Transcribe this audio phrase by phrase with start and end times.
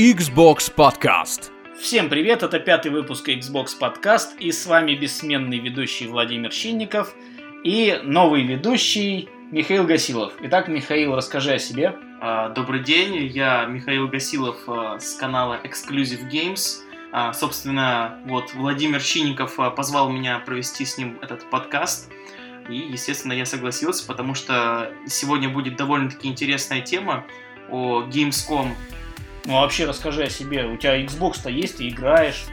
[0.00, 1.50] Xbox Podcast.
[1.78, 7.14] Всем привет, это пятый выпуск Xbox Podcast, и с вами бессменный ведущий Владимир Щинников
[7.64, 10.32] и новый ведущий Михаил Гасилов.
[10.40, 11.94] Итак, Михаил, расскажи о себе.
[12.22, 16.78] А, добрый день, я Михаил Гасилов а, с канала Exclusive Games.
[17.12, 22.10] А, собственно, вот Владимир Щинников позвал меня провести с ним этот подкаст.
[22.70, 27.26] И, естественно, я согласился, потому что сегодня будет довольно-таки интересная тема
[27.68, 28.68] о Gamescom.
[29.46, 30.66] Ну, а вообще расскажи о себе.
[30.66, 32.44] У тебя Xbox-то есть, ты играешь.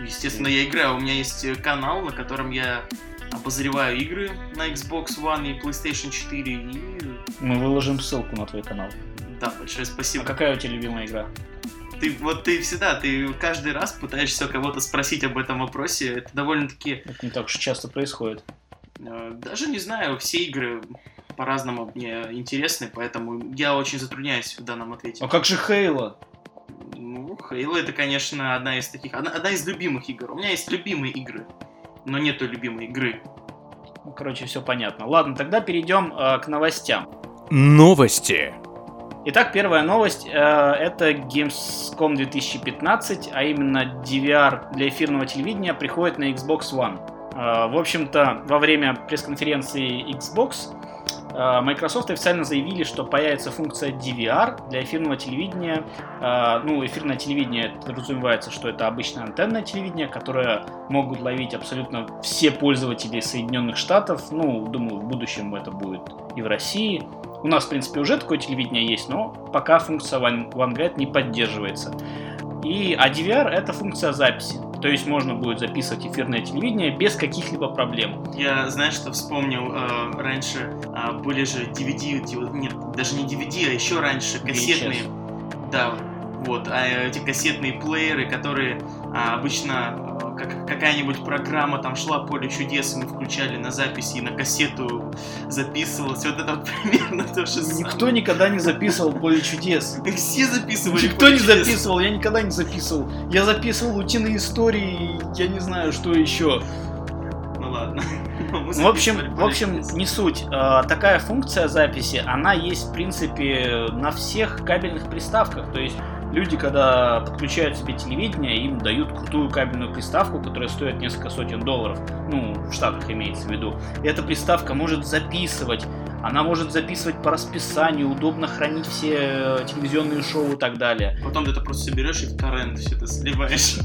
[0.00, 0.96] Естественно, я играю.
[0.96, 2.82] У меня есть канал, на котором я
[3.30, 6.52] обозреваю игры на Xbox One и PlayStation 4.
[6.52, 6.78] И...
[7.40, 8.90] Мы выложим ссылку на твой канал.
[9.40, 10.24] Да, большое спасибо.
[10.24, 11.26] А какая у тебя любимая игра?
[12.00, 16.14] Ты, вот ты всегда, ты каждый раз пытаешься кого-то спросить об этом вопросе.
[16.14, 17.02] Это довольно-таки...
[17.04, 18.44] Это не так уж часто происходит.
[18.98, 20.82] Э, даже не знаю, все игры
[21.36, 25.24] по-разному мне интересны, поэтому я очень затрудняюсь в данном ответе.
[25.24, 26.16] А как же Хейла?
[26.96, 30.30] Ну, Хейла это, конечно, одна из таких, одна, одна из любимых игр.
[30.32, 31.46] У меня есть любимые игры,
[32.04, 33.22] но нету любимой игры.
[34.04, 35.06] Ну, короче, все понятно.
[35.06, 37.08] Ладно, тогда перейдем э, к новостям.
[37.50, 38.54] Новости.
[39.24, 46.32] Итак, первая новость э, это Gamescom 2015, а именно DVR для эфирного телевидения приходит на
[46.32, 46.98] Xbox One.
[47.34, 50.91] Э, в общем-то, во время пресс-конференции Xbox э,
[51.34, 55.84] Microsoft официально заявили, что появится функция DVR для эфирного телевидения.
[56.20, 62.50] Э, ну, эфирное телевидение подразумевается, что это обычное антенное телевидение, которое могут ловить абсолютно все
[62.50, 64.30] пользователи Соединенных Штатов.
[64.30, 66.02] Ну, думаю, в будущем это будет
[66.36, 67.02] и в России.
[67.42, 71.94] У нас, в принципе, уже такое телевидение есть, но пока функция OneGuide не поддерживается.
[72.62, 74.56] И, а DVR это функция записи.
[74.82, 78.24] То есть можно будет записывать эфирное телевидение без каких-либо проблем.
[78.34, 82.20] Я, знаешь, что вспомнил, э, раньше э, были же DVD,
[82.52, 85.02] нет, даже не DVD, а еще раньше кассетные.
[85.02, 85.70] VHS.
[85.70, 85.94] Да,
[86.46, 88.80] вот, а эти кассетные плееры, которые
[89.14, 94.18] а, обычно а, как, какая-нибудь программа там шла поле чудес, и мы включали на записи
[94.18, 95.12] и на кассету
[95.48, 96.24] записывалось.
[96.24, 97.84] Вот это примерно то же самое.
[97.84, 100.00] Никто никогда не записывал поле чудес.
[100.16, 101.06] Все записывали.
[101.06, 101.66] Никто не чудес.
[101.66, 103.08] записывал, я никогда не записывал.
[103.30, 106.62] Я записывал утиные истории, я не знаю, что еще.
[107.60, 108.02] Ну ладно.
[108.50, 110.44] В общем, в общем, не суть.
[110.50, 115.72] А, такая функция записи, она есть, в принципе, на всех кабельных приставках.
[115.72, 115.96] То есть
[116.32, 121.98] люди, когда подключают себе телевидение, им дают крутую кабельную приставку, которая стоит несколько сотен долларов.
[122.30, 123.74] Ну, в Штатах имеется в виду.
[124.02, 125.86] И эта приставка может записывать.
[126.22, 131.18] Она может записывать по расписанию, удобно хранить все э, телевизионные шоу и так далее.
[131.22, 133.78] Потом ты это просто соберешь и в торрент все это сливаешь.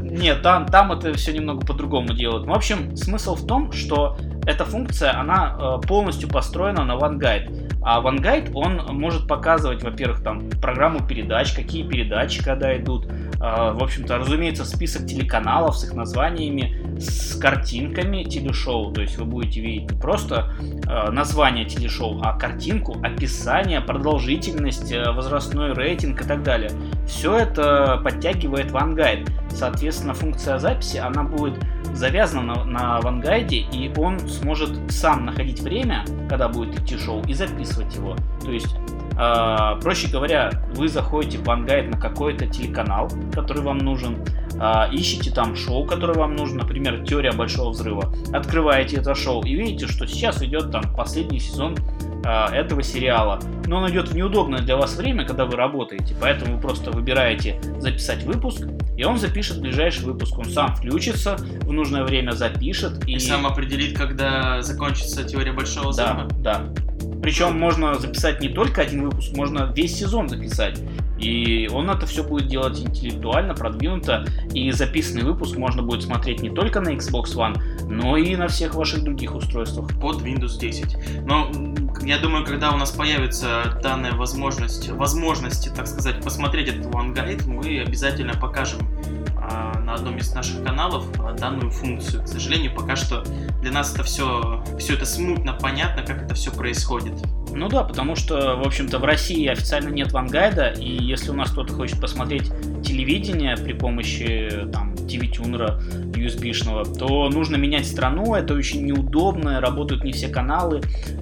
[0.00, 2.46] Нет, там, там это все немного по-другому делают.
[2.46, 7.61] В общем, смысл в том, что эта функция, она э, полностью построена на OneGuide.
[7.84, 13.08] А OneGuide, он может показывать, во-первых, там программу передач, какие передачи когда идут.
[13.40, 18.92] А, в общем-то, разумеется, список телеканалов с их названиями, с картинками телешоу.
[18.92, 20.54] То есть вы будете видеть не просто
[20.86, 26.70] а, название телешоу, а картинку, описание, продолжительность, э, возрастной рейтинг и так далее.
[27.06, 29.28] Все это подтягивает OneGuide.
[29.54, 31.58] Соответственно, функция записи, она будет
[31.94, 37.34] завязана на, на OneGuide, и он сможет сам находить время, когда будет идти шоу, и
[37.34, 38.16] записывать его.
[38.42, 38.74] То есть
[39.12, 44.16] Uh, проще говоря, вы заходите в OneGuide на какой-то телеканал, который вам нужен,
[44.54, 49.54] uh, ищете там шоу, которое вам нужно, например, «Теория большого взрыва», открываете это шоу и
[49.54, 51.76] видите, что сейчас идет там последний сезон
[52.24, 53.40] а, этого сериала.
[53.66, 57.60] Но он идет в неудобное для вас время, когда вы работаете, поэтому вы просто выбираете
[57.78, 60.38] записать выпуск, и он запишет ближайший выпуск.
[60.38, 63.06] Он сам включится, в нужное время запишет.
[63.08, 66.28] И, и сам определит, когда закончится теория большого взрыва?
[66.38, 66.91] Да, да.
[67.22, 70.80] Причем можно записать не только один выпуск, можно весь сезон записать.
[71.18, 74.26] И он это все будет делать интеллектуально, продвинуто.
[74.52, 77.56] И записанный выпуск можно будет смотреть не только на Xbox One,
[77.88, 79.88] но и на всех ваших других устройствах.
[80.00, 81.24] Под Windows 10.
[81.24, 81.50] Но
[82.02, 87.82] я думаю, когда у нас появится данная возможность, возможности, так сказать, посмотреть этот OneGuide, мы
[87.82, 88.80] обязательно покажем
[89.84, 92.22] на одном из наших каналов а, данную функцию.
[92.24, 93.24] К сожалению, пока что
[93.60, 97.14] для нас это все, все это смутно понятно, как это все происходит.
[97.54, 101.50] Ну да, потому что, в общем-то, в России официально нет вангайда, и если у нас
[101.50, 102.50] кто-то хочет посмотреть
[102.82, 105.80] телевидение при помощи там TV-тюнера
[106.14, 110.80] USB-шного, то нужно менять страну, это очень неудобно, работают не все каналы,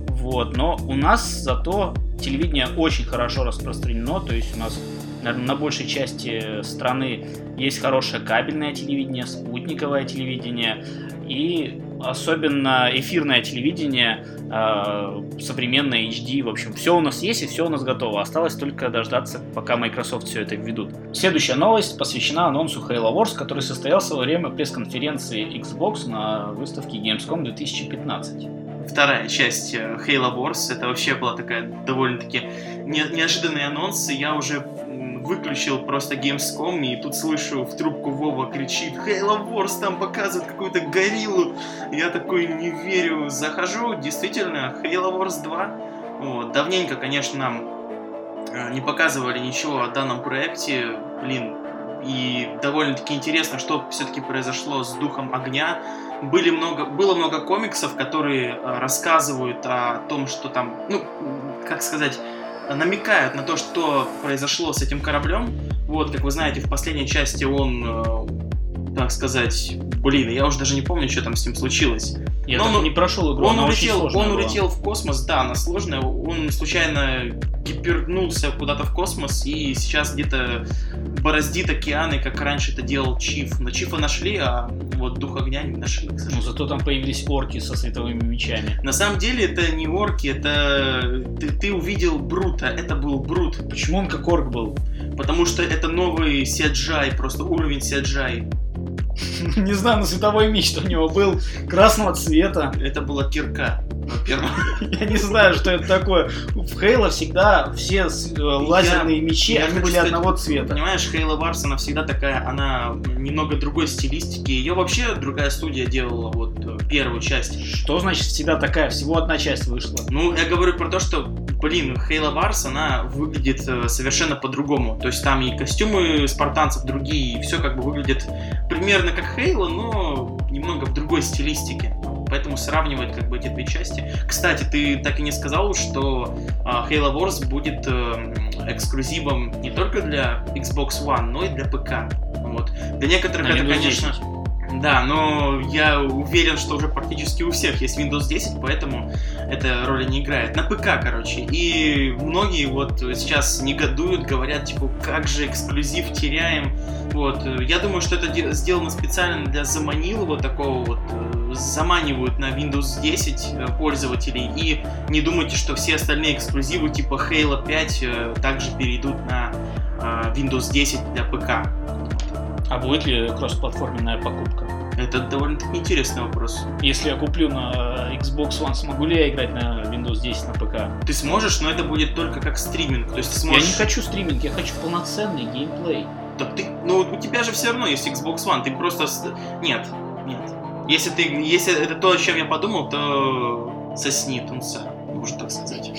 [0.09, 4.79] вот, но у нас зато телевидение очень хорошо распространено, то есть у нас
[5.23, 7.27] наверное, на большей части страны
[7.57, 10.85] есть хорошее кабельное телевидение, спутниковое телевидение,
[11.29, 17.67] и особенно эфирное телевидение, э, современное HD, в общем, все у нас есть и все
[17.67, 18.21] у нас готово.
[18.21, 20.91] Осталось только дождаться, пока Microsoft все это введут.
[21.13, 27.45] Следующая новость посвящена анонсу Halo Wars, который состоялся во время пресс-конференции Xbox на выставке Gamescom
[27.45, 28.49] 2015
[28.89, 30.73] вторая часть э, Halo Wars.
[30.73, 32.41] Это вообще была такая довольно-таки
[32.85, 34.11] не, неожиданный анонс.
[34.11, 34.67] Я уже
[35.21, 40.81] выключил просто Gamescom, и тут слышу в трубку Вова кричит Halo Wars, там показывают какую-то
[40.81, 41.55] гориллу.
[41.93, 45.71] Я такой не верю, захожу, действительно, Halo Wars 2.
[46.21, 46.53] Вот.
[46.53, 47.69] Давненько, конечно, нам
[48.53, 50.99] э, не показывали ничего о данном проекте.
[51.23, 51.57] Блин,
[52.03, 55.83] и довольно-таки интересно, что все-таки произошло с Духом Огня.
[56.23, 61.03] Были много, было много комиксов, которые э, рассказывают о том, что там, ну,
[61.67, 62.19] как сказать,
[62.75, 65.53] намекают на то, что произошло с этим кораблем.
[65.87, 68.27] Вот, как вы знаете, в последней части он, э,
[69.01, 72.17] так сказать, блин, я уже даже не помню, что там с ним случилось.
[72.47, 74.35] Я Но он, не прошел игру, он улетел, он была.
[74.35, 76.01] улетел в космос, да, она сложная.
[76.01, 77.31] Он случайно
[77.65, 80.67] гипернулся куда-то в космос и сейчас где-то
[81.23, 83.59] бороздит океаны, как раньше это делал Чиф.
[83.59, 87.59] Но Чифа нашли, а вот Дух Огня не нашли, к Ну, зато там появились орки
[87.59, 88.79] со световыми мечами.
[88.83, 91.25] На самом деле это не орки, это...
[91.41, 93.67] Ты, ты увидел Брута, это был Брут.
[93.71, 94.77] Почему он как орк был?
[95.17, 98.47] Потому что это новый Седжай, просто уровень Седжай.
[99.57, 102.73] Не знаю, но световой меч у него был красного цвета.
[102.81, 103.85] Это была кирка.
[104.27, 106.31] Я не знаю, что это такое.
[106.55, 110.75] В Хейла всегда все э, лазерные мечи, они были одного цвета.
[110.75, 114.51] Понимаешь, Хейла Варс, она всегда такая, она немного другой стилистики.
[114.51, 117.65] Ее вообще другая студия делала вот э, первую часть.
[117.65, 118.91] Что значит всегда такая?
[118.91, 119.99] Всего одна часть вышла.
[120.09, 124.99] Ну, я говорю про то, что, блин, Хейла Варс, она выглядит э, совершенно по-другому.
[124.99, 128.27] То есть там и костюмы спартанцев другие, и все как бы выглядит
[128.69, 131.95] примерно как Хейла, но немного в другой стилистике
[132.31, 134.05] поэтому сравнивать как бы эти две части.
[134.27, 140.01] Кстати, ты так и не сказал, что uh, Halo Wars будет uh, эксклюзивом не только
[140.01, 142.09] для Xbox One, но и для ПК.
[142.37, 142.71] Вот.
[142.99, 144.09] Для некоторых На это, Windows конечно...
[144.13, 144.30] 10.
[144.81, 149.13] Да, но я уверен, что уже практически у всех есть Windows 10, поэтому
[149.51, 150.57] эта роли не играет.
[150.57, 151.41] На ПК, короче.
[151.41, 156.73] И многие вот сейчас негодуют, говорят, типа, как же эксклюзив теряем.
[157.13, 157.45] Вот.
[157.61, 163.49] Я думаю, что это сделано специально для заманилова такого вот э, заманивают на Windows 10
[163.53, 169.17] э, пользователей и не думайте, что все остальные эксклюзивы типа Halo 5 э, также перейдут
[169.27, 169.53] на
[170.35, 171.69] Windows 10 для ПК.
[172.71, 174.70] А будет ли кроссплатформенная покупка?
[175.01, 176.61] Это довольно-таки интересный вопрос.
[176.83, 181.07] Если я куплю на Xbox One, смогу ли я играть на Windows 10 на ПК?
[181.07, 183.11] Ты сможешь, но это будет только как стриминг.
[183.11, 183.63] То есть ты сможешь...
[183.65, 186.07] Я не хочу стриминг, я хочу полноценный геймплей.
[186.39, 189.07] Так ты, ну у тебя же все равно есть Xbox One, ты просто...
[189.63, 189.87] Нет,
[190.27, 190.41] нет.
[190.89, 194.81] Если, ты, если это то, о чем я подумал, то сосни тунца,
[195.15, 195.91] можно так сказать.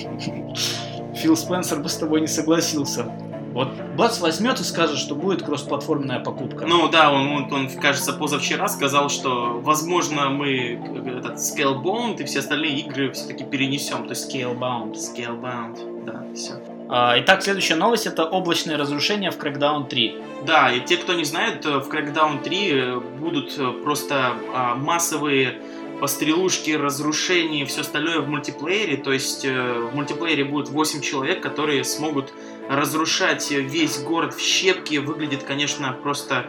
[1.16, 3.10] Фил Спенсер бы с тобой не согласился.
[3.52, 6.66] Вот Бац возьмет и скажет, что будет кроссплатформенная покупка.
[6.66, 12.38] Ну да, он, он, он, кажется, позавчера сказал, что возможно мы этот Scalebound и все
[12.40, 14.04] остальные игры все-таки перенесем.
[14.04, 14.94] То есть Scalebound.
[14.94, 16.54] Scalebound, да, все.
[16.94, 20.16] А, итак, следующая новость это облачное разрушение в Crackdown 3.
[20.46, 24.74] Да, и те, кто не знает, э, в Crackdown 3 э, будут э, просто а,
[24.74, 25.58] массовые
[26.02, 28.96] пострелушки, разрушения и все остальное в мультиплеере.
[28.96, 32.34] То есть в мультиплеере будет 8 человек, которые смогут
[32.68, 34.96] разрушать весь город в щепки.
[34.96, 36.46] Выглядит, конечно, просто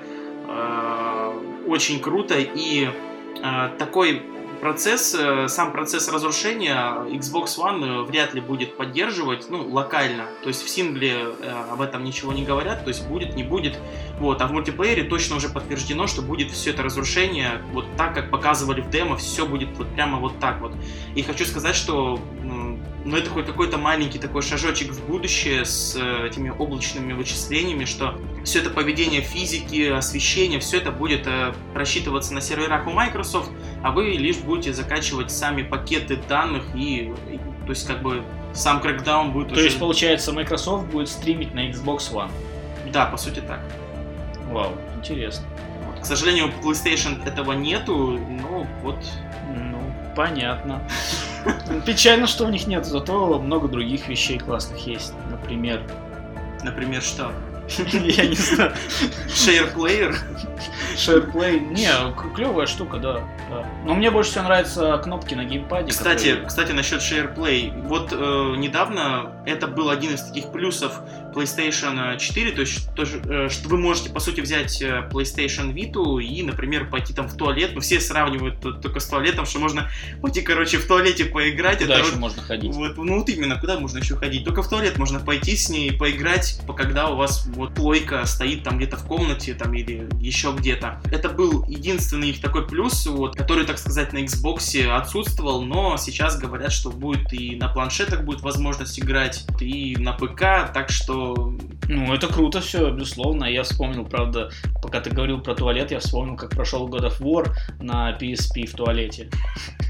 [0.47, 2.33] э, очень круто.
[2.39, 4.23] И э, такой
[4.63, 6.77] процесс, э, сам процесс разрушения
[7.09, 10.23] Xbox One э, вряд ли будет поддерживать, ну, локально.
[10.41, 13.77] То есть в сингле э, об этом ничего не говорят, то есть будет, не будет.
[14.19, 18.31] Вот, а в мультиплеере точно уже подтверждено, что будет все это разрушение вот так, как
[18.31, 20.71] показывали в демо, все будет вот прямо вот так вот.
[21.13, 22.21] И хочу сказать, что
[23.05, 28.59] ну, это хоть какой-то маленький такой шажочек в будущее с этими облачными вычислениями, что все
[28.59, 31.27] это поведение физики, освещение, все это будет
[31.73, 37.39] просчитываться на серверах у Microsoft, а вы лишь будете закачивать сами пакеты данных и, и
[37.65, 39.61] то есть как бы сам крэкдаун будет то уже...
[39.61, 42.31] То есть получается Microsoft будет стримить на Xbox One?
[42.91, 43.59] Да, по сути так.
[44.49, 45.45] Вау, интересно.
[45.87, 46.01] Вот.
[46.01, 48.97] К сожалению, PlayStation этого нету, но вот...
[50.15, 50.81] Понятно.
[51.85, 55.13] Печально, что у них нет, зато много других вещей классных есть.
[55.29, 55.81] Например...
[56.63, 57.31] Например, что?
[57.93, 58.73] Я не знаю.
[59.27, 60.15] SharePlayer.
[60.95, 61.59] SharePlay.
[61.59, 61.89] Не,
[62.35, 63.65] клевая штука, да, да.
[63.85, 65.89] Но мне больше всего нравятся кнопки на геймпаде.
[65.89, 67.87] Кстати, которые- кстати, насчет SharePlay.
[67.87, 68.15] Вот э,
[68.57, 71.01] недавно это был один из таких плюсов
[71.33, 76.21] PlayStation 4, то есть то, э, что вы можете, по сути, взять э, PlayStation Vita
[76.23, 77.71] и, например, пойти там в туалет.
[77.73, 79.89] Ну, все сравнивают только с туалетом, что можно
[80.21, 81.79] пойти, короче, в туалете поиграть.
[81.79, 82.73] Куда Это еще вот- можно ходить?
[82.73, 84.45] Вот, ну вот именно, куда можно еще ходить?
[84.45, 88.63] Только в туалет можно пойти с ней, поиграть, по- когда у вас вот плойка стоит
[88.63, 91.01] там где-то в комнате там или еще где-то.
[91.11, 96.37] Это был единственный их такой плюс, вот, который, так сказать, на Xbox отсутствовал, но сейчас
[96.37, 101.22] говорят, что будет и на планшетах будет возможность играть, и на ПК, так что
[101.89, 103.45] Ну, это круто все, безусловно.
[103.45, 104.49] Я вспомнил, правда,
[104.81, 107.51] пока ты говорил про туалет, я вспомнил, как прошел God of War
[107.81, 109.29] на PSP в туалете.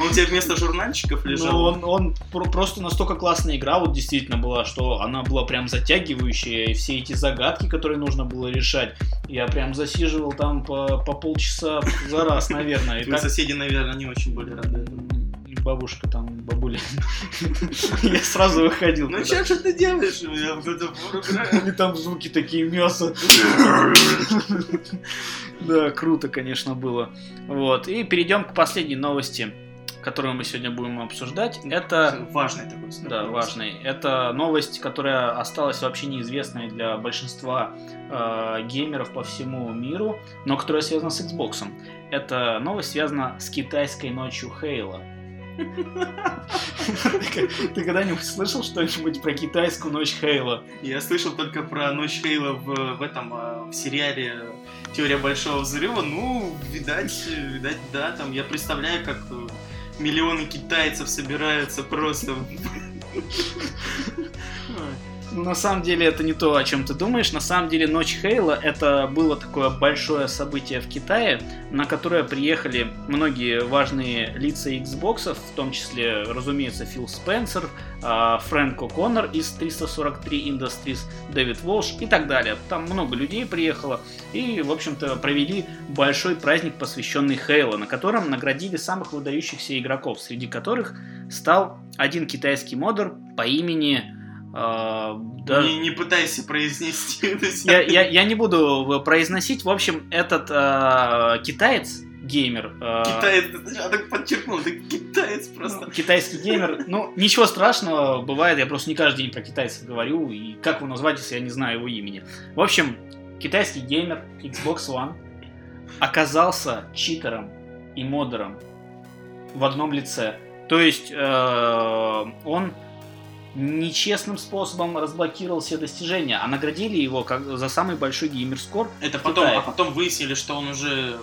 [0.00, 1.64] он тебя вместо журнальчиков Ну, лежал.
[1.64, 6.66] он, он про- просто настолько классная игра вот действительно была, что она была прям затягивающая,
[6.66, 8.94] и все эти загадки, которые нужно было решать,
[9.28, 11.80] я прям засиживал там по, по полчаса
[12.10, 13.04] за раз, наверное.
[13.04, 15.08] Твои соседи, наверное, не очень были рады этому.
[15.66, 16.78] Бабушка там, бабуля.
[18.04, 19.10] Я сразу выходил.
[19.10, 20.20] Ну что же ты делаешь?
[20.20, 21.66] Я в God of War играю.
[21.66, 23.12] И там звуки такие мясо.
[25.60, 27.10] Да, круто, конечно, было.
[27.48, 27.88] Вот.
[27.88, 29.52] И перейдем к последней новости,
[30.02, 31.58] которую мы сегодня будем обсуждать.
[31.64, 32.90] Это Важный такой.
[33.08, 33.72] да, важный.
[33.82, 37.72] Это новость, которая осталась вообще неизвестной для большинства
[38.12, 41.64] э, геймеров по всему миру, но которая связана с Xbox.
[42.12, 45.02] Эта новость связана с китайской ночью Хейла.
[47.74, 50.62] Ты когда-нибудь слышал что-нибудь про китайскую ночь Хейла?
[50.82, 54.50] Я слышал только про Ночь Хейла в, в этом а, в сериале
[54.94, 56.02] Теория большого взрыва.
[56.02, 59.46] Ну, видать, видать, да, там я представляю, как э,
[59.98, 62.34] миллионы китайцев собираются просто.
[65.36, 67.32] На самом деле, это не то, о чем ты думаешь.
[67.32, 71.40] На самом деле, Ночь Хейла— это было такое большое событие в Китае,
[71.70, 77.68] на которое приехали многие важные лица Xbox, в том числе, разумеется, Фил Спенсер,
[78.02, 81.00] а, Фрэнк О'Коннор из 343 Industries,
[81.34, 82.56] Дэвид Волш и так далее.
[82.70, 84.00] Там много людей приехало
[84.32, 90.46] и, в общем-то, провели большой праздник, посвященный Хейла, на котором наградили самых выдающихся игроков, среди
[90.46, 90.94] которых
[91.30, 94.15] стал один китайский модер по имени...
[94.58, 97.44] а, да, Не, не пытайся произнести это.
[97.64, 99.64] я, я, я не буду произносить.
[99.64, 103.44] В общем, этот а, китаец, геймер, а, Китаец,
[103.74, 105.84] я так подчеркнул, это китаец просто.
[105.84, 110.30] ну, китайский геймер, ну, ничего страшного, бывает, я просто не каждый день про китайцев говорю,
[110.30, 112.24] и как его назвать, если я не знаю его имени.
[112.54, 112.96] В общем,
[113.38, 115.12] китайский геймер Xbox One
[116.00, 117.50] оказался читером
[117.94, 118.58] и модером
[119.54, 120.38] в одном лице.
[120.70, 122.72] То есть э, он
[123.56, 128.90] нечестным способом разблокировал все достижения, а наградили его как за самый большой геймерскор.
[129.00, 129.58] Это потом, Китае.
[129.58, 131.18] а потом выяснили, что он уже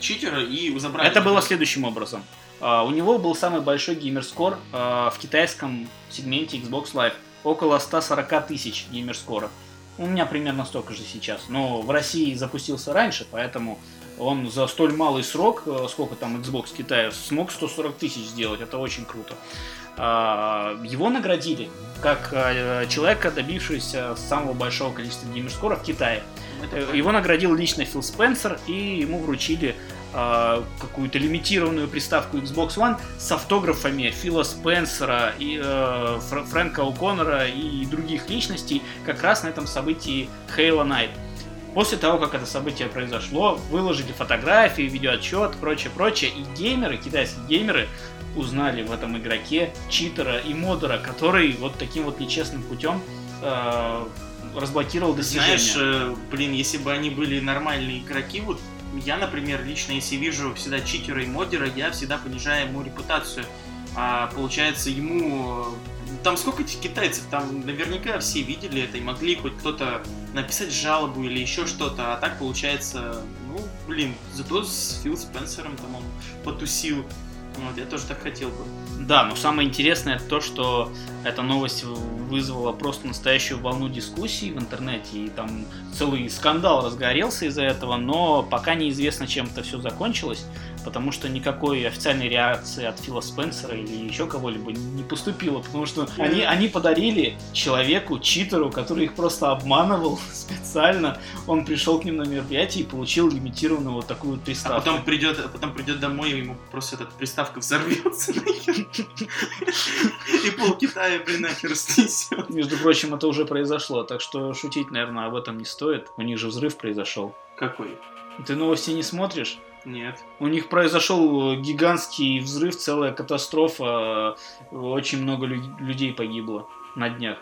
[0.00, 1.08] читер и забрали.
[1.08, 2.24] Это было следующим образом.
[2.60, 7.14] А, У него был самый большой геймерскор а, в китайском сегменте Xbox Live.
[7.44, 9.50] Около 140 тысяч геймерскора.
[9.98, 11.42] У меня примерно столько же сейчас.
[11.48, 13.78] Но в России запустился раньше, поэтому
[14.18, 18.60] он за столь малый срок, э, сколько там Xbox Китая, смог 140 тысяч сделать.
[18.60, 19.34] Это очень круто.
[19.96, 21.68] А, Его наградили
[22.00, 26.22] как э, человека, добившегося самого большого количества геймерскора в Китае.
[26.72, 29.76] Э, Его наградил лично Фил Спенсер, и ему вручили
[30.14, 37.48] а, какую-то лимитированную приставку Xbox One с автографами Фила Спенсера и э, Фр- Фрэнка О'Коннора
[37.50, 41.10] и других личностей как раз на этом событии Halo Night.
[41.74, 47.88] После того, как это событие произошло, выложили фотографии, видеоотчет, прочее, прочее, и геймеры, китайские геймеры,
[48.36, 53.00] узнали в этом игроке читера и модера, который вот таким вот нечестным путем
[53.42, 54.04] э,
[54.54, 55.58] разблокировал достижения.
[55.58, 58.60] Знаешь, э, блин, если бы они были нормальные игроки, вот
[58.98, 63.46] я, например, лично, если вижу всегда читера и модера, я всегда понижаю ему репутацию.
[63.94, 65.66] А получается, ему...
[65.66, 67.24] э, Там сколько этих китайцев?
[67.30, 70.02] Там наверняка все видели это и могли хоть кто-то
[70.34, 72.14] написать жалобу или еще что-то.
[72.14, 76.02] А так получается, ну, блин, зато с Фил Спенсером там он
[76.44, 77.04] потусил.
[77.58, 78.64] Вот, я тоже так хотел бы.
[79.06, 80.92] Да, но самое интересное то, что
[81.24, 87.62] эта новость вызвала просто настоящую волну дискуссий в интернете, и там целый скандал разгорелся из-за
[87.62, 90.46] этого, но пока неизвестно, чем это все закончилось.
[90.84, 96.08] Потому что никакой официальной реакции от Фила Спенсера или еще кого-либо не поступило, потому что
[96.18, 101.18] они, они подарили человеку, читеру, который их просто обманывал специально.
[101.46, 104.78] Он пришел к ним на мероприятие и получил лимитированную вот такую вот А приставку.
[104.80, 108.74] потом придет, а потом придет домой, и ему просто эта приставка взорвется нахер.
[110.44, 112.50] И пол Китая, блин, нахер снесет.
[112.50, 116.08] Между прочим, это уже произошло, так что шутить, наверное, об этом не стоит.
[116.16, 117.34] У них же взрыв произошел.
[117.56, 117.96] Какой?
[118.46, 119.58] Ты новости не смотришь?
[119.84, 120.22] Нет.
[120.38, 124.36] У них произошел гигантский взрыв, целая катастрофа.
[124.70, 127.38] Очень много лю- людей погибло на днях.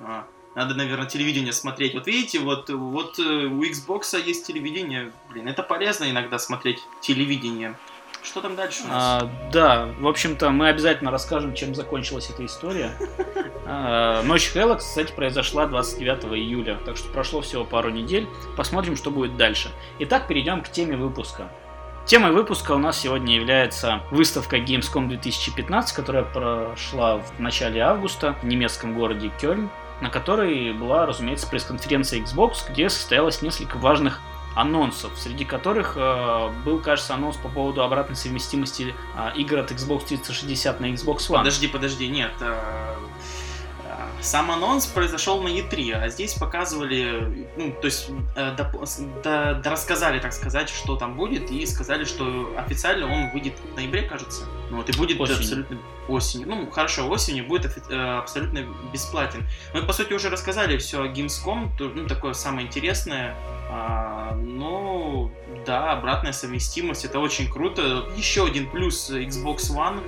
[0.00, 1.94] А, надо, наверное, телевидение смотреть.
[1.94, 5.12] Вот видите, вот, вот э, у Xbox есть телевидение.
[5.30, 7.76] Блин, это полезно иногда смотреть телевидение.
[8.22, 9.22] Что там дальше у нас?
[9.22, 12.90] А, да, в общем-то, мы обязательно расскажем, чем закончилась эта история.
[13.66, 18.28] А, Ночь Хэлла, кстати, произошла 29 июля, так что прошло всего пару недель.
[18.58, 19.70] Посмотрим, что будет дальше.
[20.00, 21.50] Итак, перейдем к теме выпуска.
[22.06, 28.46] Темой выпуска у нас сегодня является выставка Gamescom 2015, которая прошла в начале августа в
[28.46, 29.70] немецком городе Кёльн,
[30.02, 34.20] на которой была, разумеется, пресс-конференция Xbox, где состоялось несколько важных
[34.54, 40.04] анонсов, среди которых э, был, кажется, анонс по поводу обратной совместимости э, игр от Xbox
[40.06, 41.38] 360 на Xbox One.
[41.38, 42.32] Подожди, подожди, нет.
[42.40, 42.94] э,
[44.24, 50.18] Сам анонс произошел на E3, а здесь показывали, ну, то есть, э, с- до- рассказали,
[50.18, 54.44] так сказать, что там будет, и сказали, что официально он выйдет в ноябре, кажется.
[54.70, 55.38] Ну, вот, и будет Осенью.
[55.40, 55.78] абсолютно
[56.08, 56.48] осенью.
[56.48, 58.64] Ну, хорошо, осенью будет офи- э, абсолютно
[58.94, 59.44] бесплатен.
[59.74, 63.34] Мы, по сути, уже рассказали все о Gamescom, ну, такое самое интересное.
[63.70, 65.30] А, ну,
[65.66, 68.06] да, обратная совместимость, это очень круто.
[68.16, 70.00] Еще один плюс Xbox One,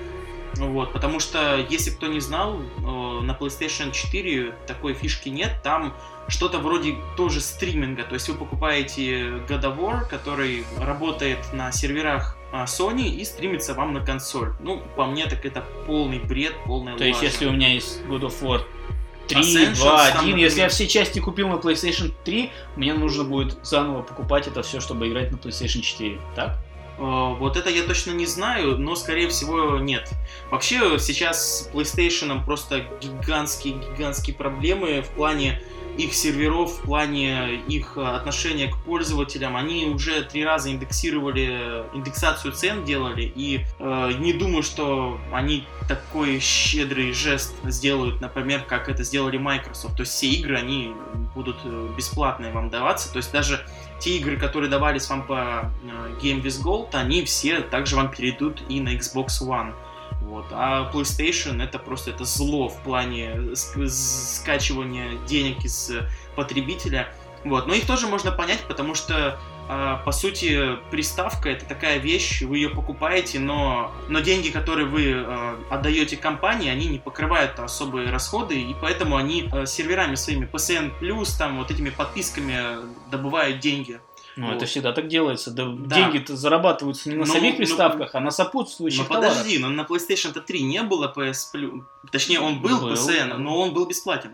[0.56, 5.94] вот, потому что, если кто не знал, э, на PlayStation 4 такой фишки нет, там
[6.28, 12.36] что-то вроде тоже стриминга, то есть вы покупаете God of War, который работает на серверах
[12.52, 14.54] а, Sony и стримится вам на консоль.
[14.60, 17.32] Ну, по мне, так это полный бред, полная То есть, лажа.
[17.32, 18.62] если у меня есть God of War
[19.28, 20.70] 3, Ascensions 2, там, 1, если я например.
[20.70, 25.30] все части купил на PlayStation 3, мне нужно будет заново покупать это все, чтобы играть
[25.30, 26.58] на PlayStation 4, так?
[26.98, 30.10] Э, Вот это я точно не знаю, но скорее всего нет.
[30.50, 35.60] Вообще сейчас с PlayStation просто гигантские-гигантские проблемы в плане
[35.98, 39.56] их серверов, в плане их э, отношения к пользователям.
[39.56, 46.38] Они уже три раза индексировали, индексацию цен делали, и э, не думаю, что они такой
[46.40, 49.96] щедрый жест сделают, например, как это сделали Microsoft.
[49.96, 50.92] То есть все игры, они
[51.34, 53.10] будут э, бесплатные вам даваться.
[53.10, 53.64] То есть даже
[54.00, 58.62] те игры, которые давались вам по э, Game with Gold, они все также вам перейдут
[58.68, 59.74] и на Xbox One.
[60.22, 60.46] Вот.
[60.50, 67.12] А PlayStation это просто это зло в плане ск- скачивания денег из э, потребителя.
[67.44, 67.66] Вот.
[67.66, 69.36] Но их тоже можно понять, потому что э,
[70.04, 75.56] по сути приставка это такая вещь, вы ее покупаете, но, но деньги, которые вы э,
[75.70, 81.36] отдаете компании, они не покрывают особые расходы, и поэтому они э, серверами своими PSN Plus,
[81.38, 82.56] там вот этими подписками
[83.10, 84.00] добывают деньги.
[84.36, 84.56] Ну, Вот.
[84.56, 85.50] это всегда так делается.
[85.50, 85.96] Да, Да.
[85.96, 89.32] Деньги-то зарабатываются не на Ну, самих ну, приставках, а на сопутствующих Ну товарах.
[89.34, 91.82] подожди, но на PlayStation 3 не было PS Plus.
[92.12, 92.92] Точнее, он был, Был.
[92.92, 94.32] PSN, но он был бесплатен.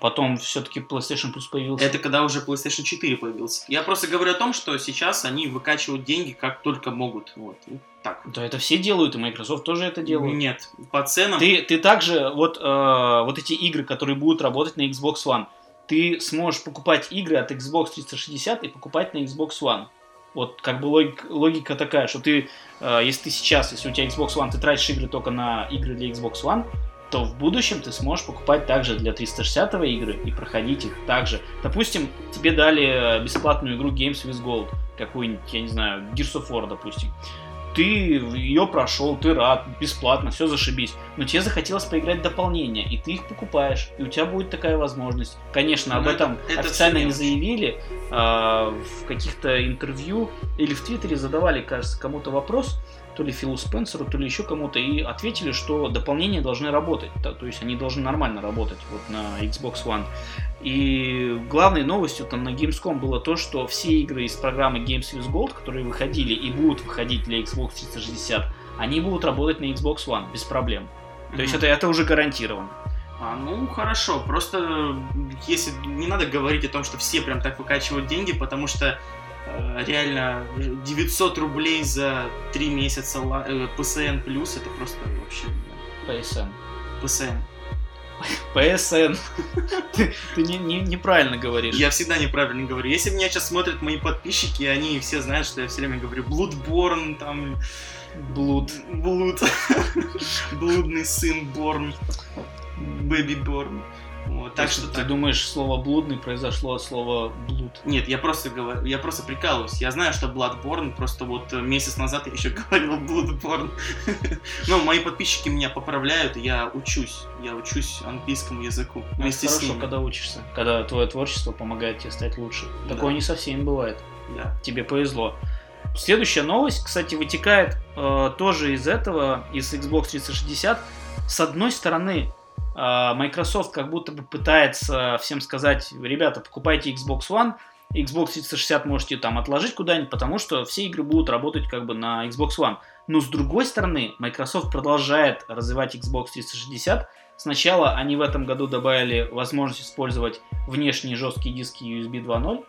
[0.00, 1.84] Потом все-таки PlayStation Plus появился.
[1.84, 3.64] Это когда уже PlayStation 4 появился.
[3.68, 7.32] Я просто говорю о том, что сейчас они выкачивают деньги как только могут.
[7.36, 8.22] Вот, вот так.
[8.24, 10.36] Да это все делают, и Microsoft тоже это делают.
[10.36, 11.38] Нет, по ценам...
[11.38, 15.46] Ты, ты также, вот, э, вот эти игры, которые будут работать на Xbox One,
[15.86, 19.86] ты сможешь покупать игры от Xbox 360 и покупать на Xbox One.
[20.34, 22.48] Вот как бы логика, логика такая, что ты,
[22.80, 25.94] э, если ты сейчас, если у тебя Xbox One, ты тратишь игры только на игры
[25.94, 26.64] для Xbox One,
[27.14, 31.40] то в будущем ты сможешь покупать также для 360 игры и проходить их также.
[31.62, 34.66] Допустим, тебе дали бесплатную игру Games with Gold,
[34.98, 37.10] какую-нибудь, я не знаю, Gears of War, допустим.
[37.76, 40.94] Ты ее прошел, ты рад, бесплатно, все зашибись.
[41.16, 44.76] Но тебе захотелось поиграть в дополнение, и ты их покупаешь, и у тебя будет такая
[44.76, 45.38] возможность.
[45.52, 51.14] Конечно, об Ну, этом это официально не заявили, а, в каких-то интервью или в Твиттере
[51.14, 52.76] задавали, кажется, кому-то вопрос,
[53.16, 57.32] то ли Филу Спенсеру, то ли еще кому-то, и ответили, что дополнения должны работать, то,
[57.32, 60.04] то есть они должны нормально работать вот на Xbox One.
[60.62, 65.30] И главной новостью там на Gamescom было то, что все игры из программы Games with
[65.30, 68.46] Gold, которые выходили и будут выходить для Xbox 360,
[68.78, 70.88] они будут работать на Xbox One без проблем.
[71.36, 71.58] То есть Мгм.
[71.58, 72.68] это, это уже гарантировано.
[73.20, 74.20] А, ну, хорошо.
[74.26, 74.96] Просто
[75.46, 78.98] если не надо говорить о том, что все прям так выкачивают деньги, потому что
[79.86, 80.46] реально
[80.84, 85.46] 900 рублей за 3 месяца э, PSN плюс это просто вообще
[86.06, 86.48] PSN.
[87.02, 87.38] PSN.
[88.54, 89.18] PSN.
[89.92, 91.74] ты ты не, не, неправильно говоришь.
[91.74, 92.88] Я всегда неправильно говорю.
[92.88, 97.18] Если меня сейчас смотрят мои подписчики, они все знают, что я все время говорю Bloodborne,
[97.18, 97.58] там...
[98.34, 98.70] Блуд.
[98.92, 99.42] Блуд.
[100.52, 101.92] Блудный сын Борн.
[102.76, 103.82] Бэби Борн.
[104.26, 105.06] Вот, так что ты так.
[105.06, 107.80] думаешь, слово блудный произошло от слова блуд?
[107.84, 109.80] Нет, я просто говорю, я просто прикалываюсь.
[109.80, 113.70] Я знаю, что Bloodborne, просто вот э, месяц назад я еще говорил Bloodborne.
[114.68, 117.24] Но мои подписчики меня поправляют, и я учусь.
[117.42, 119.80] Я учусь английскому языку Ну, вместе с хорошо, ними.
[119.80, 122.66] когда учишься, когда твое творчество помогает тебе стать лучше.
[122.88, 122.94] Да.
[122.94, 124.02] Такое не со всеми бывает.
[124.36, 124.56] Да.
[124.62, 125.34] Тебе повезло.
[125.96, 130.80] Следующая новость, кстати, вытекает э, тоже из этого, из Xbox 360.
[131.28, 132.32] С одной стороны,
[132.74, 137.54] Microsoft как будто бы пытается всем сказать, ребята, покупайте Xbox One,
[137.94, 142.26] Xbox 360 можете там отложить куда-нибудь, потому что все игры будут работать как бы на
[142.26, 142.76] Xbox One.
[143.06, 147.08] Но с другой стороны, Microsoft продолжает развивать Xbox 360.
[147.36, 152.64] Сначала они в этом году добавили возможность использовать внешние жесткие диски USB 2.0.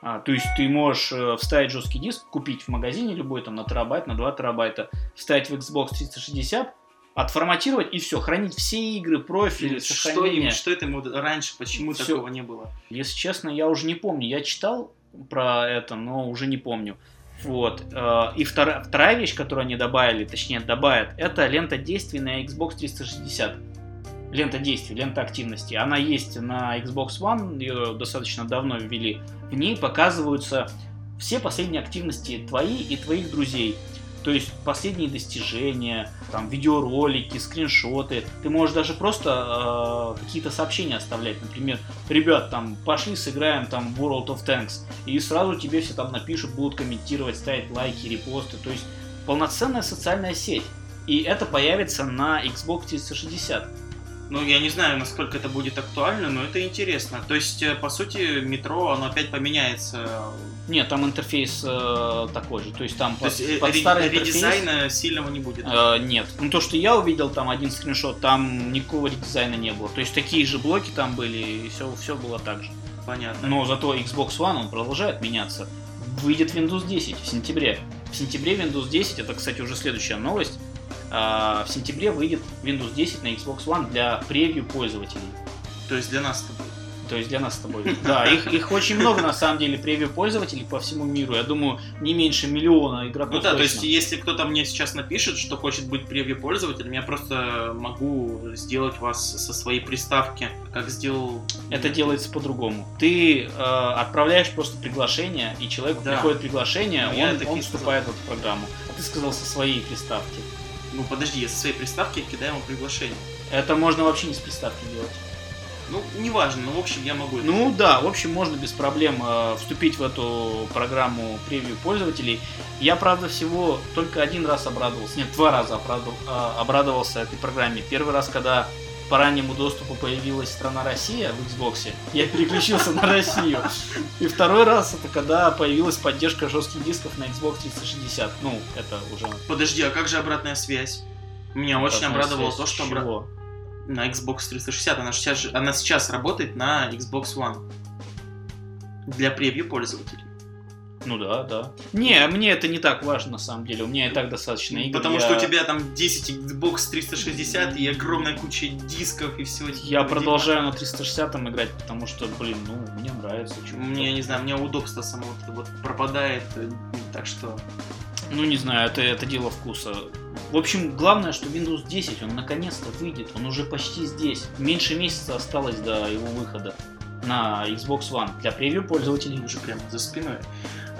[0.00, 3.64] А, то есть ты можешь э, вставить жесткий диск, купить в магазине любой там на
[3.64, 6.72] терабайт, на 2 терабайта, вставить в Xbox 360,
[7.18, 12.04] отформатировать и все, хранить все игры, профили, Что, им, что это ему раньше, почему Всё.
[12.06, 12.70] такого не было?
[12.90, 14.28] Если честно, я уже не помню.
[14.28, 14.92] Я читал
[15.28, 16.96] про это, но уже не помню.
[17.42, 17.82] Вот.
[17.92, 22.76] э, И вторая, вторая вещь, которую они добавили, точнее добавят, это лента действий на Xbox
[22.76, 23.56] 360.
[24.30, 25.74] Лента действий, лента активности.
[25.74, 29.18] Она есть на Xbox One, ее достаточно давно ввели.
[29.50, 30.70] В ней показываются
[31.18, 33.74] все последние активности твои и твоих друзей.
[34.24, 38.24] То есть последние достижения, там видеоролики, скриншоты.
[38.42, 41.40] Ты можешь даже просто э, какие-то сообщения оставлять.
[41.40, 41.78] Например,
[42.08, 44.80] ребят, там пошли сыграем там World of Tanks.
[45.06, 48.56] И сразу тебе все там напишут, будут комментировать, ставить лайки, репосты.
[48.62, 48.84] То есть
[49.26, 50.64] полноценная социальная сеть.
[51.06, 53.66] И это появится на Xbox 360.
[54.30, 57.20] Ну, я не знаю, насколько это будет актуально, но это интересно.
[57.26, 60.06] То есть, э, по сути, метро, оно опять поменяется.
[60.68, 62.70] Нет, там интерфейс э, такой же.
[62.72, 64.28] То есть там То под, есть, э, под ре- старый интерфейс...
[64.28, 65.64] редизайна сильного не будет.
[65.66, 66.26] Э, нет.
[66.40, 69.88] Ну, то, что я увидел, там один скриншот, там никакого редизайна не было.
[69.88, 72.70] То есть такие же блоки там были, и все, все было так же.
[73.06, 73.48] Понятно.
[73.48, 75.66] Но зато Xbox One, он продолжает меняться.
[76.22, 77.78] Выйдет Windows 10 в сентябре.
[78.12, 80.58] В сентябре Windows 10, это, кстати, уже следующая новость.
[81.10, 85.22] А, в сентябре выйдет Windows 10 на Xbox One для превью пользователей.
[85.88, 86.66] То есть для нас с тобой.
[87.08, 87.96] То есть для нас с тобой.
[88.04, 91.34] Да, их, их очень много на самом деле превью пользователей по всему миру.
[91.34, 93.36] Я думаю, не меньше миллиона игроков.
[93.36, 93.86] Ну да, то есть точно.
[93.86, 99.44] если кто-то мне сейчас напишет, что хочет быть превью пользователем, я просто могу сделать вас
[99.46, 101.42] со своей приставки, как сделал...
[101.70, 102.86] Это делается по-другому.
[102.98, 106.12] Ты э, отправляешь просто приглашение, и человеку Да.
[106.12, 108.66] приходит приглашение, я он, он вступает в эту программу.
[108.90, 110.40] А ты сказал со своей приставки.
[110.92, 113.16] Ну подожди, я со своей приставки кидаю ему приглашение.
[113.50, 115.10] Это можно вообще не с приставки делать.
[115.90, 119.22] Ну, неважно, но в общем я могу это Ну да, в общем, можно без проблем
[119.24, 122.40] э, вступить в эту программу превью пользователей.
[122.80, 127.82] Я, правда, всего только один раз обрадовался, нет, два раза обрадов- э, обрадовался этой программе.
[127.88, 128.68] Первый раз, когда
[129.08, 133.58] по раннему доступу появилась страна Россия в Xbox, я переключился на Россию.
[134.20, 138.30] И второй раз, это когда появилась поддержка жестких дисков на Xbox 360.
[138.42, 139.26] Ну, это уже...
[139.46, 141.02] Подожди, а как же обратная связь?
[141.54, 142.56] Меня очень обратная обрадовало связь.
[142.56, 143.26] то, что обра-
[143.88, 147.72] на Xbox 360, она сейчас, она сейчас работает на Xbox One.
[149.06, 150.22] Для превью пользователей.
[151.04, 151.72] Ну да, да.
[151.92, 153.84] Не, мне это не так важно на самом деле.
[153.84, 154.98] У меня и так достаточно игр.
[154.98, 159.68] Потому я- что у тебя там 10 Xbox 360 и огромная куча дисков и всего.
[159.84, 163.54] Я продолжаю на 360 играть, потому что, блин, ну, мне нравится.
[163.74, 166.70] Мне, я не знаю, у меня удобство само вот, пропадает, э,
[167.12, 167.56] так что...
[168.30, 169.94] Ну, не знаю, это, это дело вкуса.
[170.50, 174.46] В общем, главное, что Windows 10, он наконец-то выйдет, он уже почти здесь.
[174.58, 176.74] Меньше месяца осталось до его выхода
[177.26, 179.42] на Xbox One для превью пользователей.
[179.44, 180.38] уже прямо за спиной.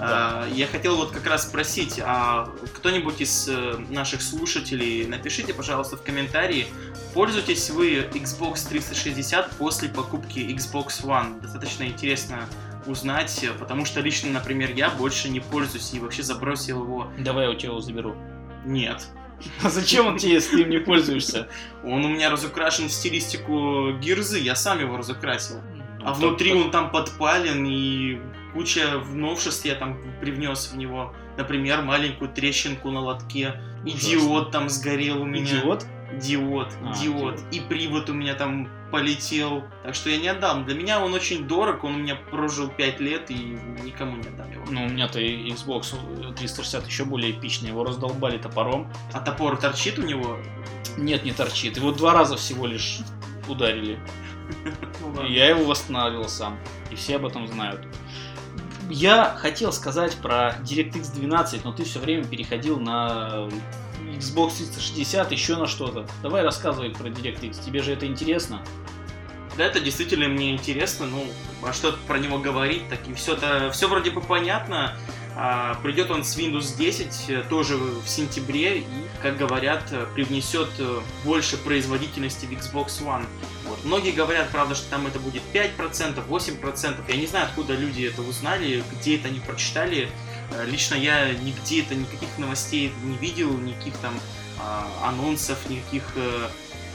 [0.01, 5.97] А, я хотел вот как раз спросить, а кто-нибудь из э, наших слушателей, напишите, пожалуйста,
[5.97, 6.67] в комментарии,
[7.13, 11.41] пользуетесь вы Xbox 360 после покупки Xbox One?
[11.41, 12.45] Достаточно интересно
[12.85, 17.11] узнать, э, потому что лично, например, я больше не пользуюсь и вообще забросил его.
[17.19, 18.15] Давай я у тебя его заберу.
[18.65, 19.05] Нет.
[19.63, 21.47] А зачем он тебе, если ты им не пользуешься?
[21.83, 25.61] Он у меня разукрашен в стилистику гирзы, я сам его разукрасил.
[26.01, 28.19] А Ну, внутри то- он там подпален, и
[28.53, 31.13] куча новшеств я там привнес в него.
[31.37, 33.61] Например, маленькую трещинку на лотке.
[33.85, 35.59] И диод там сгорел у меня.
[35.59, 35.85] Идиот?
[36.21, 37.35] Диод, А, диод.
[37.35, 37.53] диод.
[37.53, 39.63] И привод у меня там полетел.
[39.83, 40.65] Так что я не отдам.
[40.65, 43.35] Для меня он очень дорог, он у меня прожил 5 лет, и
[43.83, 44.65] никому не отдам его.
[44.69, 45.95] Ну, у меня-то Xbox
[46.35, 47.69] 360 еще более эпичный.
[47.69, 48.91] Его раздолбали топором.
[49.13, 50.37] А топор торчит у него?
[50.97, 51.77] Нет, не торчит.
[51.77, 52.99] Его два раза всего лишь
[53.47, 53.99] ударили.
[55.15, 56.57] Ну я его восстанавливал сам.
[56.91, 57.87] И все об этом знают.
[58.89, 63.47] Я хотел сказать про DirectX 12, но ты все время переходил на
[64.17, 66.07] Xbox 360, еще на что-то.
[66.23, 68.61] Давай рассказывай про DirectX, тебе же это интересно.
[69.57, 71.23] Да, это действительно мне интересно, ну,
[71.63, 74.95] а что про него говорить, так и все это, все вроде бы понятно.
[75.41, 78.85] А, придет он с Windows 10 э, тоже в сентябре и,
[79.21, 83.25] как говорят, э, привнесет э, больше производительности в Xbox One.
[83.63, 83.85] Вот.
[83.85, 86.95] Многие говорят, правда, что там это будет 5%, 8%.
[87.07, 90.09] Я не знаю, откуда люди это узнали, где это они прочитали.
[90.65, 94.19] Лично я нигде это, никаких новостей не видел, никаких там
[94.59, 96.03] а, анонсов, никаких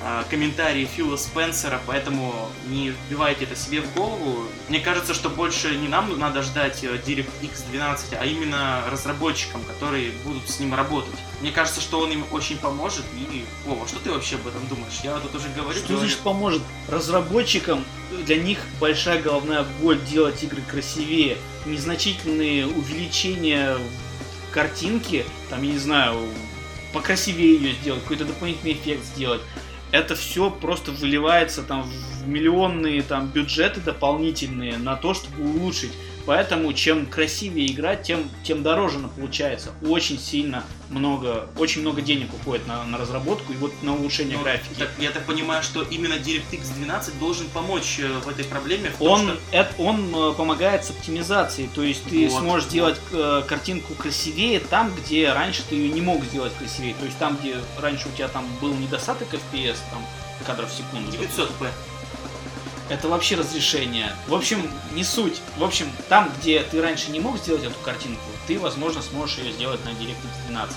[0.04, 4.44] э, комментариев Фила Спенсера, поэтому не вбивайте это себе в голову.
[4.68, 10.12] Мне кажется, что больше не нам надо ждать э, DirectX 12, а именно разработчикам, которые
[10.24, 11.14] будут с ним работать.
[11.40, 13.04] Мне кажется, что он им очень поможет.
[13.16, 15.00] И, Вова, что ты вообще об этом думаешь?
[15.02, 15.78] Я тут уже говорю.
[15.78, 16.00] Что говорю.
[16.00, 16.62] значит поможет?
[16.88, 17.84] Разработчикам
[18.26, 21.38] для них большая головная боль делать игры красивее.
[21.66, 23.78] Незначительные увеличения
[24.52, 26.28] картинки, там, я не знаю,
[26.92, 29.42] покрасивее ее сделать, какой-то дополнительный эффект сделать.
[29.94, 35.92] Это все просто выливается там в миллионные там бюджеты дополнительные на то, чтобы улучшить.
[36.26, 39.72] Поэтому чем красивее играть, тем, тем дороже она получается.
[39.86, 44.42] Очень сильно много, очень много денег уходит на, на разработку и вот на улучшение Ну,
[44.44, 44.78] графики.
[44.78, 48.90] так, я так понимаю, что именно DirectX 12 должен помочь э, в этой проблеме.
[48.90, 52.40] В том, Он, что- это, он э, помогает с оптимизацией, то есть ты Вот.
[52.40, 56.94] сможешь сделать э, картинку красивее там, где раньше ты ее не мог сделать красивее.
[56.94, 60.04] То есть там, где раньше у тебя там был недостаток FPS, там
[60.46, 61.10] кадров в секунду.
[61.12, 61.68] 900p.
[62.90, 64.14] Это вообще разрешение.
[64.26, 65.40] В общем, не суть.
[65.56, 69.52] В общем, там, где ты раньше не мог сделать эту картинку, ты, возможно, сможешь ее
[69.52, 70.76] сделать на DirectX 12.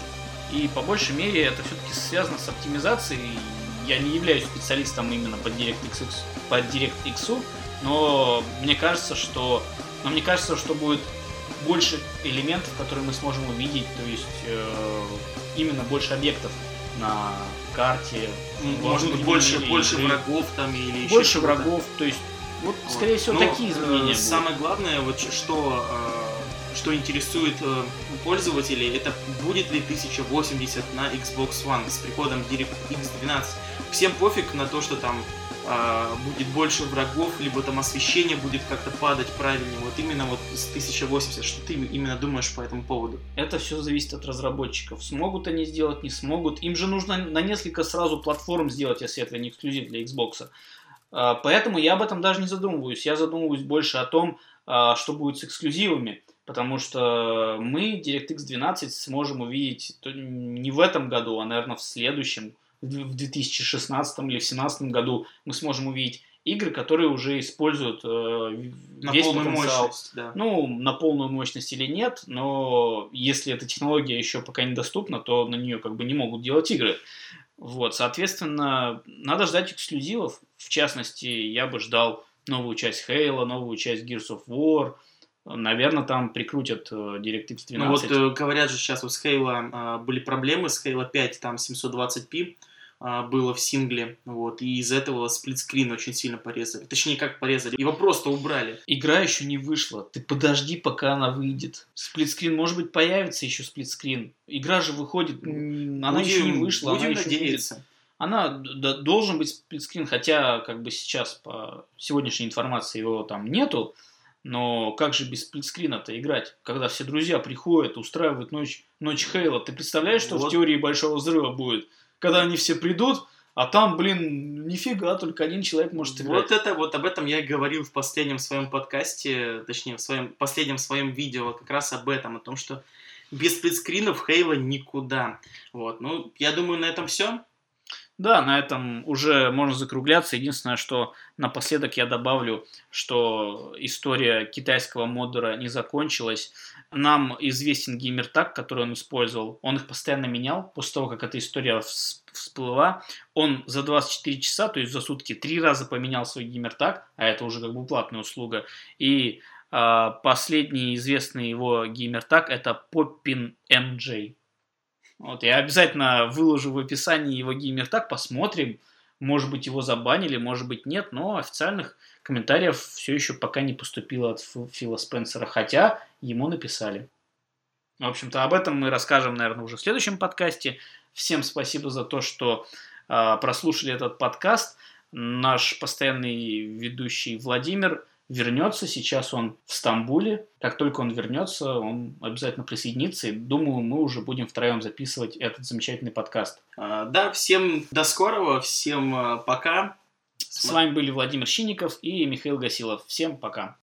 [0.54, 3.38] И по большей мере это все-таки связано с оптимизацией.
[3.86, 7.44] Я не являюсь специалистом именно по DirectX, по DirectX,
[7.84, 9.64] но мне кажется, что,
[10.04, 11.02] но мне кажется, что будет
[11.66, 15.06] больше элементов, которые мы сможем увидеть, то есть э,
[15.58, 16.52] именно больше объектов
[17.00, 17.34] на
[17.78, 18.30] карте.
[18.82, 22.18] Может быть, больше, больше врагов там или еще больше врагов, то есть
[22.64, 22.92] вот, Вот.
[22.92, 24.02] скорее всего, Но, такие э, изменения.
[24.02, 24.18] будут.
[24.18, 25.86] Самое главное, вот что,
[26.74, 27.84] э, что интересует э,
[28.24, 29.14] пользователей, это
[29.44, 33.56] будет ли 1080 на Xbox One с приходом DirectX 12.
[33.92, 35.22] Всем пофиг на то, что там
[35.66, 39.80] э, будет больше врагов, либо там освещение будет как-то падать правильнее.
[39.82, 41.44] Вот именно вот с 1080.
[41.44, 43.20] Что ты именно думаешь по этому поводу?
[43.36, 45.04] Это все зависит от разработчиков.
[45.04, 46.62] Смогут они сделать, не смогут.
[46.62, 50.50] Им же нужно на несколько сразу платформ сделать, если это не эксклюзив для Xbox.
[51.12, 53.06] А, Поэтому я об этом даже не задумываюсь.
[53.06, 56.24] Я задумываюсь больше о том, а, что будет с эксклюзивами.
[56.46, 62.54] Потому что мы DirectX 12 сможем увидеть не в этом году, а, наверное, в следующем,
[62.82, 69.12] в 2016 или в 2017 году мы сможем увидеть игры, которые уже используют э, На
[69.12, 69.84] весь полную потенциал.
[69.84, 70.32] мощность, да.
[70.34, 75.56] Ну, на полную мощность или нет, но если эта технология еще пока недоступна, то на
[75.56, 76.98] нее как бы не могут делать игры.
[77.58, 80.40] Вот, соответственно, надо ждать эксклюзивов.
[80.58, 84.96] В частности, я бы ждал новую часть Halo, новую часть Gears of War.
[85.44, 87.70] Наверное, там прикрутят э, DirectX 12.
[87.70, 91.40] Ну вот э, говорят же сейчас вот с Halo а, были проблемы, с Halo 5
[91.40, 92.67] там 720p а,
[93.00, 96.86] было в сингле, вот, и из этого сплитскрин очень сильно порезали.
[96.86, 98.80] Точнее, как порезали, его просто убрали.
[98.88, 100.04] Игра еще не вышла.
[100.04, 101.88] Ты подожди, пока она выйдет.
[101.94, 104.34] Сплитскрин, может быть, появится еще сплитскрин.
[104.48, 107.86] Игра же выходит, она еще не вышла, будем она еще надеяться.
[108.18, 113.94] Она д- должен быть сплитскрин, хотя как бы сейчас по сегодняшней информации его там нету,
[114.44, 119.60] но как же без сплитскрина-то играть, когда все друзья приходят, устраивают ночь, ночь Хейла.
[119.60, 120.48] Ты представляешь, что Вот.
[120.48, 121.88] в теории Большого Взрыва будет?
[122.20, 123.28] Когда они все придут,
[123.58, 126.44] а там, блин, нифига, только один человек может играть.
[126.44, 130.30] Вот это вот об этом я и говорил в последнем своем подкасте, точнее в своем
[130.38, 132.84] последнем своем видео как раз об этом, о том, что
[133.32, 135.40] без сплитскринов Хейла никуда.
[135.74, 137.42] Вот, ну я думаю на этом все.
[138.18, 140.38] Да, на этом уже можно закругляться.
[140.38, 146.52] Единственное, что напоследок я добавлю, что история китайского модера не закончилась.
[146.92, 149.60] Нам известен геймертаг, который он использовал.
[149.62, 153.04] Он их постоянно менял после того, как эта история вс- всплыла.
[153.36, 157.46] Он за 24 часа, то есть за сутки, три раза поменял свой геймертаг, а это
[157.46, 158.66] уже как бы платная услуга.
[158.98, 164.34] И а, последний известный его геймертаг это Poppin MJ.
[165.20, 168.80] Вот, я обязательно выложу в описании его геймертаг, посмотрим.
[169.20, 174.32] Может быть, его забанили, может быть, нет, но официальных комментариев все еще пока не поступило
[174.32, 177.10] от Фила Спенсера, хотя ему написали.
[178.00, 180.78] В общем-то, об этом мы расскажем, наверное, уже в следующем подкасте.
[181.14, 182.68] Всем спасибо за то, что
[183.08, 184.78] а, прослушали этот подкаст.
[185.12, 188.88] наш постоянный ведущий Владимир вернется.
[188.88, 190.48] Сейчас он в Стамбуле.
[190.60, 193.30] Как только он вернется, он обязательно присоединится.
[193.30, 196.62] И думаю, мы уже будем втроем записывать этот замечательный подкаст.
[196.78, 199.98] А, да, всем до скорого, всем а, пока.
[200.38, 203.04] С вами были Владимир Щинников и Михаил Гасилов.
[203.08, 203.76] Всем пока.